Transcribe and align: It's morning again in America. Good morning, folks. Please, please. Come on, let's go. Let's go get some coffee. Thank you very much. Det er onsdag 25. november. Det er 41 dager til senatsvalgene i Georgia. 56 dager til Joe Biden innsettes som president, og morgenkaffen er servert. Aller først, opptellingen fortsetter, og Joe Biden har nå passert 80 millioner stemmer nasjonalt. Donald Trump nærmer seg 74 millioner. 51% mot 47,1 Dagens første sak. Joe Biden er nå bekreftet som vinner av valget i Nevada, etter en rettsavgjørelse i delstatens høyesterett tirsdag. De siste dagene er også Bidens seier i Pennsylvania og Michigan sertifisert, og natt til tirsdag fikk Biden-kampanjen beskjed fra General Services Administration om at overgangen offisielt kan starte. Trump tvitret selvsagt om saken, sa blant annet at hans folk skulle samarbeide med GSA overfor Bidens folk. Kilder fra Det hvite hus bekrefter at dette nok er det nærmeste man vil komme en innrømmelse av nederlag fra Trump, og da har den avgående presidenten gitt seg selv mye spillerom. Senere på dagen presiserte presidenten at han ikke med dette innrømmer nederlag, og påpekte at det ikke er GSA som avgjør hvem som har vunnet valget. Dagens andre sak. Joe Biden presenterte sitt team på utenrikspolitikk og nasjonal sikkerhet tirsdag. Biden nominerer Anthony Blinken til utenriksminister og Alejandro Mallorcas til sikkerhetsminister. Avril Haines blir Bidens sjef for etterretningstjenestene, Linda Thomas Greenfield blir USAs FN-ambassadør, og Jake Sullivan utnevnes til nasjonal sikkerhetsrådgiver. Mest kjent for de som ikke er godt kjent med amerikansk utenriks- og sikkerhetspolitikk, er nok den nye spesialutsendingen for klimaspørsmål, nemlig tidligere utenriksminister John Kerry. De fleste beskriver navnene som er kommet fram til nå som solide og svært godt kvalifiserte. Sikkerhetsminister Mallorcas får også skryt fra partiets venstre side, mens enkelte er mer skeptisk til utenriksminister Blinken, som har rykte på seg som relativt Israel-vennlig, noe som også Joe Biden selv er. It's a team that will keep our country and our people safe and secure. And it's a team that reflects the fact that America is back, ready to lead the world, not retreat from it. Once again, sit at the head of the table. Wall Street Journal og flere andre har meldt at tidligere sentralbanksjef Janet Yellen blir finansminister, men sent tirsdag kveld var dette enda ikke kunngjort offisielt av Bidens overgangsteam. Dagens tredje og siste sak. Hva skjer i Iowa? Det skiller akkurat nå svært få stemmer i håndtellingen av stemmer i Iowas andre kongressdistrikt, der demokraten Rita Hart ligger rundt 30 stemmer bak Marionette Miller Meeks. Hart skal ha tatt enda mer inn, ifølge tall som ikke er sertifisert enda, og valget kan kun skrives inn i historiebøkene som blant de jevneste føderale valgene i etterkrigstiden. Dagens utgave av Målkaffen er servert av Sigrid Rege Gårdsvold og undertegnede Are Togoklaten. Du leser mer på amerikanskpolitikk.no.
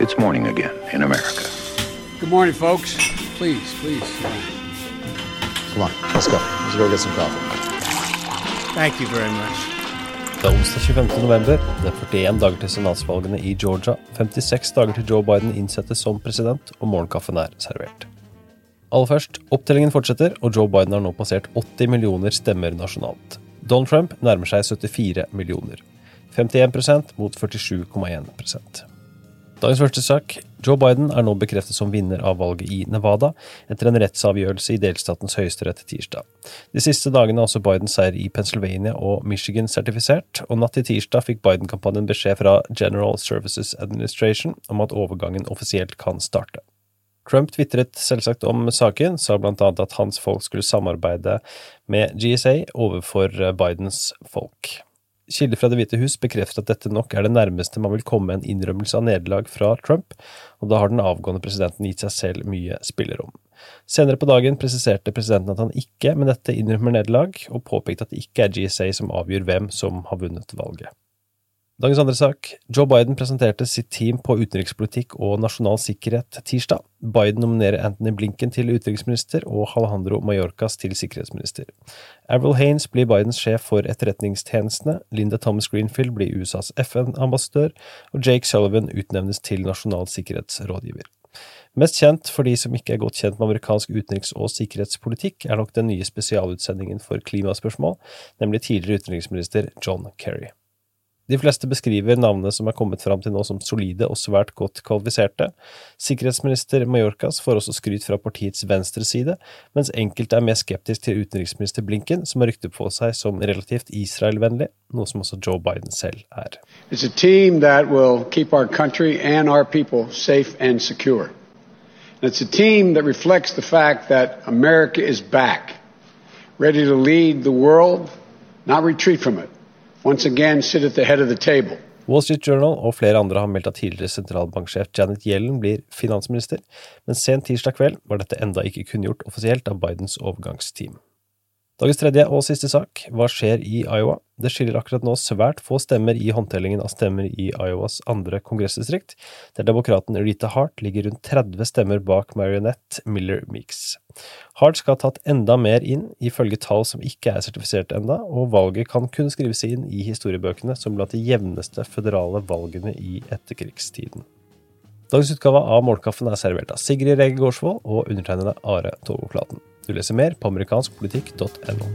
It's 0.00 0.16
morning 0.16 0.46
again 0.46 0.74
in 0.92 1.02
America. 1.02 1.42
Good 2.20 2.30
morning, 2.30 2.54
folks. 2.54 2.94
Please, 3.36 3.74
please. 3.80 4.08
Come 5.72 5.82
on, 5.82 5.90
let's 6.14 6.28
go. 6.28 6.38
Let's 6.38 6.76
go 6.76 6.88
get 6.88 7.00
some 7.00 7.14
coffee. 7.14 7.42
Thank 8.74 9.00
you 9.00 9.08
very 9.08 9.30
much. 9.30 9.58
Det 10.38 10.46
er 10.46 10.54
onsdag 10.54 10.80
25. 10.80 11.22
november. 11.22 11.58
Det 11.82 11.90
er 11.90 11.96
41 12.12 12.38
dager 12.38 12.60
til 12.60 12.70
senatsvalgene 12.70 13.40
i 13.42 13.54
Georgia. 13.54 13.96
56 14.14 14.72
dager 14.76 14.92
til 14.92 15.04
Joe 15.10 15.22
Biden 15.22 15.50
innsettes 15.58 15.98
som 15.98 16.20
president, 16.20 16.70
og 16.78 16.88
morgenkaffen 16.88 17.36
er 17.42 17.56
servert. 17.58 18.06
Aller 18.92 19.06
først, 19.06 19.40
opptellingen 19.50 19.90
fortsetter, 19.90 20.36
og 20.42 20.54
Joe 20.56 20.68
Biden 20.68 20.94
har 20.94 21.02
nå 21.02 21.10
passert 21.18 21.50
80 21.56 21.90
millioner 21.96 22.30
stemmer 22.30 22.70
nasjonalt. 22.70 23.40
Donald 23.66 23.90
Trump 23.90 24.14
nærmer 24.22 24.46
seg 24.46 24.62
74 24.62 25.26
millioner. 25.32 25.82
51% 26.38 27.18
mot 27.18 27.34
47,1 27.34 28.94
Dagens 29.58 29.80
første 29.82 30.02
sak. 30.06 30.36
Joe 30.62 30.78
Biden 30.78 31.08
er 31.10 31.24
nå 31.26 31.32
bekreftet 31.38 31.74
som 31.74 31.90
vinner 31.90 32.20
av 32.22 32.36
valget 32.38 32.70
i 32.70 32.84
Nevada, 32.86 33.32
etter 33.66 33.90
en 33.90 33.98
rettsavgjørelse 33.98 34.76
i 34.76 34.78
delstatens 34.84 35.34
høyesterett 35.34 35.82
tirsdag. 35.90 36.22
De 36.74 36.82
siste 36.82 37.10
dagene 37.10 37.42
er 37.42 37.48
også 37.48 37.62
Bidens 37.64 37.96
seier 37.98 38.14
i 38.14 38.28
Pennsylvania 38.30 38.94
og 38.94 39.26
Michigan 39.26 39.66
sertifisert, 39.66 40.44
og 40.46 40.62
natt 40.62 40.78
til 40.78 40.86
tirsdag 40.86 41.26
fikk 41.26 41.42
Biden-kampanjen 41.42 42.06
beskjed 42.06 42.38
fra 42.38 42.54
General 42.70 43.18
Services 43.18 43.74
Administration 43.82 44.54
om 44.70 44.86
at 44.86 44.94
overgangen 44.94 45.50
offisielt 45.50 45.98
kan 45.98 46.22
starte. 46.22 46.62
Trump 47.28 47.50
tvitret 47.52 47.98
selvsagt 47.98 48.46
om 48.46 48.70
saken, 48.70 49.18
sa 49.18 49.40
blant 49.42 49.58
annet 49.58 49.82
at 49.82 49.98
hans 49.98 50.22
folk 50.22 50.46
skulle 50.46 50.66
samarbeide 50.66 51.40
med 51.90 52.14
GSA 52.14 52.60
overfor 52.78 53.34
Bidens 53.58 54.12
folk. 54.22 54.78
Kilder 55.28 55.60
fra 55.60 55.68
Det 55.68 55.76
hvite 55.76 55.98
hus 56.00 56.16
bekrefter 56.20 56.64
at 56.64 56.70
dette 56.70 56.92
nok 56.92 57.12
er 57.12 57.26
det 57.26 57.34
nærmeste 57.34 57.82
man 57.84 57.92
vil 57.92 58.04
komme 58.06 58.34
en 58.34 58.46
innrømmelse 58.48 58.96
av 58.96 59.04
nederlag 59.08 59.50
fra 59.52 59.74
Trump, 59.84 60.16
og 60.62 60.70
da 60.72 60.80
har 60.80 60.92
den 60.92 61.02
avgående 61.04 61.42
presidenten 61.44 61.88
gitt 61.88 62.04
seg 62.04 62.14
selv 62.14 62.48
mye 62.48 62.78
spillerom. 62.86 63.34
Senere 63.90 64.16
på 64.20 64.28
dagen 64.30 64.56
presiserte 64.60 65.12
presidenten 65.12 65.52
at 65.52 65.60
han 65.60 65.74
ikke 65.76 66.14
med 66.16 66.30
dette 66.32 66.54
innrømmer 66.54 66.96
nederlag, 66.96 67.36
og 67.52 67.66
påpekte 67.68 68.06
at 68.06 68.14
det 68.14 68.24
ikke 68.24 68.46
er 68.46 68.54
GSA 68.56 68.88
som 69.00 69.12
avgjør 69.12 69.44
hvem 69.48 69.68
som 69.74 70.04
har 70.08 70.22
vunnet 70.22 70.56
valget. 70.56 70.94
Dagens 71.78 72.00
andre 72.02 72.14
sak. 72.18 72.48
Joe 72.74 72.88
Biden 72.90 73.14
presenterte 73.14 73.62
sitt 73.70 73.86
team 73.94 74.16
på 74.18 74.34
utenrikspolitikk 74.40 75.12
og 75.22 75.36
nasjonal 75.38 75.76
sikkerhet 75.78 76.40
tirsdag. 76.42 76.82
Biden 76.98 77.38
nominerer 77.44 77.84
Anthony 77.86 78.10
Blinken 78.18 78.50
til 78.50 78.72
utenriksminister 78.72 79.46
og 79.46 79.76
Alejandro 79.78 80.18
Mallorcas 80.18 80.74
til 80.76 80.96
sikkerhetsminister. 80.98 81.70
Avril 82.28 82.58
Haines 82.58 82.88
blir 82.90 83.06
Bidens 83.06 83.38
sjef 83.38 83.70
for 83.70 83.86
etterretningstjenestene, 83.86 84.96
Linda 85.14 85.38
Thomas 85.38 85.70
Greenfield 85.70 86.16
blir 86.18 86.34
USAs 86.34 86.72
FN-ambassadør, 86.82 87.70
og 88.10 88.26
Jake 88.26 88.50
Sullivan 88.50 88.90
utnevnes 88.90 89.38
til 89.38 89.62
nasjonal 89.62 90.10
sikkerhetsrådgiver. 90.10 91.06
Mest 91.78 92.02
kjent 92.02 92.26
for 92.34 92.42
de 92.42 92.58
som 92.58 92.74
ikke 92.74 92.96
er 92.96 93.04
godt 93.06 93.22
kjent 93.22 93.38
med 93.38 93.52
amerikansk 93.52 93.94
utenriks- 93.94 94.34
og 94.34 94.50
sikkerhetspolitikk, 94.50 95.46
er 95.46 95.62
nok 95.62 95.76
den 95.78 95.92
nye 95.94 96.02
spesialutsendingen 96.02 96.98
for 96.98 97.22
klimaspørsmål, 97.22 98.00
nemlig 98.42 98.66
tidligere 98.66 99.04
utenriksminister 99.04 99.70
John 99.78 100.10
Kerry. 100.18 100.50
De 101.28 101.36
fleste 101.36 101.68
beskriver 101.68 102.16
navnene 102.16 102.48
som 102.54 102.70
er 102.70 102.76
kommet 102.76 103.02
fram 103.04 103.20
til 103.20 103.34
nå 103.34 103.42
som 103.44 103.58
solide 103.60 104.06
og 104.08 104.16
svært 104.16 104.54
godt 104.56 104.80
kvalifiserte. 104.86 105.50
Sikkerhetsminister 106.00 106.86
Mallorcas 106.88 107.42
får 107.44 107.60
også 107.60 107.74
skryt 107.76 108.06
fra 108.08 108.16
partiets 108.16 108.64
venstre 108.68 109.04
side, 109.04 109.34
mens 109.76 109.92
enkelte 109.92 110.38
er 110.38 110.46
mer 110.46 110.56
skeptisk 110.56 111.04
til 111.04 111.20
utenriksminister 111.20 111.84
Blinken, 111.84 112.24
som 112.24 112.40
har 112.40 112.48
rykte 112.48 112.70
på 112.72 112.88
seg 112.94 113.12
som 113.18 113.42
relativt 113.44 113.92
Israel-vennlig, 113.92 114.70
noe 114.96 115.10
som 115.10 115.20
også 115.20 115.36
Joe 115.44 115.60
Biden 115.60 115.92
selv 115.92 116.24
er. 116.32 116.56
It's 116.90 117.04
a 117.04 117.12
team 117.12 117.60
that 117.60 117.92
will 117.92 118.24
keep 118.32 118.54
our 118.54 118.66
country 118.66 119.18
and 119.20 119.52
our 119.52 119.64
people 119.64 120.08
safe 120.10 120.56
and 120.58 120.80
secure. 120.80 121.28
And 122.22 122.32
it's 122.32 122.40
a 122.40 122.48
team 122.48 122.94
that 122.94 123.04
reflects 123.04 123.52
the 123.52 123.62
fact 123.62 124.08
that 124.08 124.40
America 124.46 125.04
is 125.04 125.20
back, 125.20 125.76
ready 126.58 126.86
to 126.86 126.96
lead 126.96 127.44
the 127.44 127.52
world, 127.52 128.08
not 128.64 128.82
retreat 128.82 129.20
from 129.20 129.38
it. 129.38 129.50
Once 130.08 130.24
again, 130.24 130.62
sit 130.62 130.84
at 130.84 130.94
the 130.94 131.04
head 131.04 131.20
of 131.20 131.28
the 131.28 131.36
table. 131.36 131.76
Wall 132.06 132.22
Street 132.22 132.46
Journal 132.46 132.78
og 132.80 132.94
flere 132.96 133.18
andre 133.20 133.42
har 133.42 133.50
meldt 133.52 133.66
at 133.68 133.74
tidligere 133.76 134.08
sentralbanksjef 134.08 134.88
Janet 134.96 135.26
Yellen 135.28 135.58
blir 135.60 135.82
finansminister, 135.92 136.62
men 137.04 137.18
sent 137.18 137.44
tirsdag 137.50 137.76
kveld 137.76 137.98
var 138.08 138.22
dette 138.22 138.38
enda 138.40 138.64
ikke 138.64 138.86
kunngjort 138.88 139.26
offisielt 139.28 139.68
av 139.68 139.82
Bidens 139.82 140.16
overgangsteam. 140.22 140.96
Dagens 141.78 142.00
tredje 142.00 142.24
og 142.26 142.40
siste 142.42 142.66
sak. 142.66 143.04
Hva 143.14 143.28
skjer 143.30 143.60
i 143.62 143.84
Iowa? 143.84 144.16
Det 144.42 144.50
skiller 144.50 144.74
akkurat 144.80 145.04
nå 145.06 145.12
svært 145.14 145.60
få 145.62 145.78
stemmer 145.78 146.18
i 146.18 146.32
håndtellingen 146.34 146.80
av 146.82 146.90
stemmer 146.90 147.28
i 147.28 147.52
Iowas 147.52 148.00
andre 148.10 148.40
kongressdistrikt, 148.42 149.14
der 149.54 149.68
demokraten 149.68 150.18
Rita 150.18 150.50
Hart 150.50 150.82
ligger 150.82 151.06
rundt 151.06 151.22
30 151.22 151.70
stemmer 151.70 152.02
bak 152.02 152.34
Marionette 152.34 153.04
Miller 153.06 153.46
Meeks. 153.46 153.94
Hart 154.58 154.82
skal 154.82 154.96
ha 154.96 155.02
tatt 155.04 155.22
enda 155.22 155.54
mer 155.54 155.86
inn, 155.86 156.08
ifølge 156.18 156.58
tall 156.66 156.82
som 156.82 156.98
ikke 156.98 157.36
er 157.38 157.46
sertifisert 157.46 157.94
enda, 157.94 158.18
og 158.26 158.50
valget 158.56 158.90
kan 158.90 159.06
kun 159.14 159.30
skrives 159.30 159.62
inn 159.70 159.86
i 159.86 160.02
historiebøkene 160.10 160.74
som 160.74 160.98
blant 160.98 161.14
de 161.14 161.22
jevneste 161.22 161.86
føderale 161.86 162.42
valgene 162.50 162.96
i 162.98 163.22
etterkrigstiden. 163.30 164.26
Dagens 165.14 165.30
utgave 165.38 165.62
av 165.62 165.86
Målkaffen 165.86 166.26
er 166.26 166.42
servert 166.42 166.74
av 166.74 166.82
Sigrid 166.82 167.22
Rege 167.22 167.38
Gårdsvold 167.38 167.84
og 167.86 168.10
undertegnede 168.10 168.58
Are 168.66 168.98
Togoklaten. 169.06 169.62
Du 169.88 169.94
leser 169.96 170.14
mer 170.14 170.34
på 170.36 170.50
amerikanskpolitikk.no. 170.52 171.86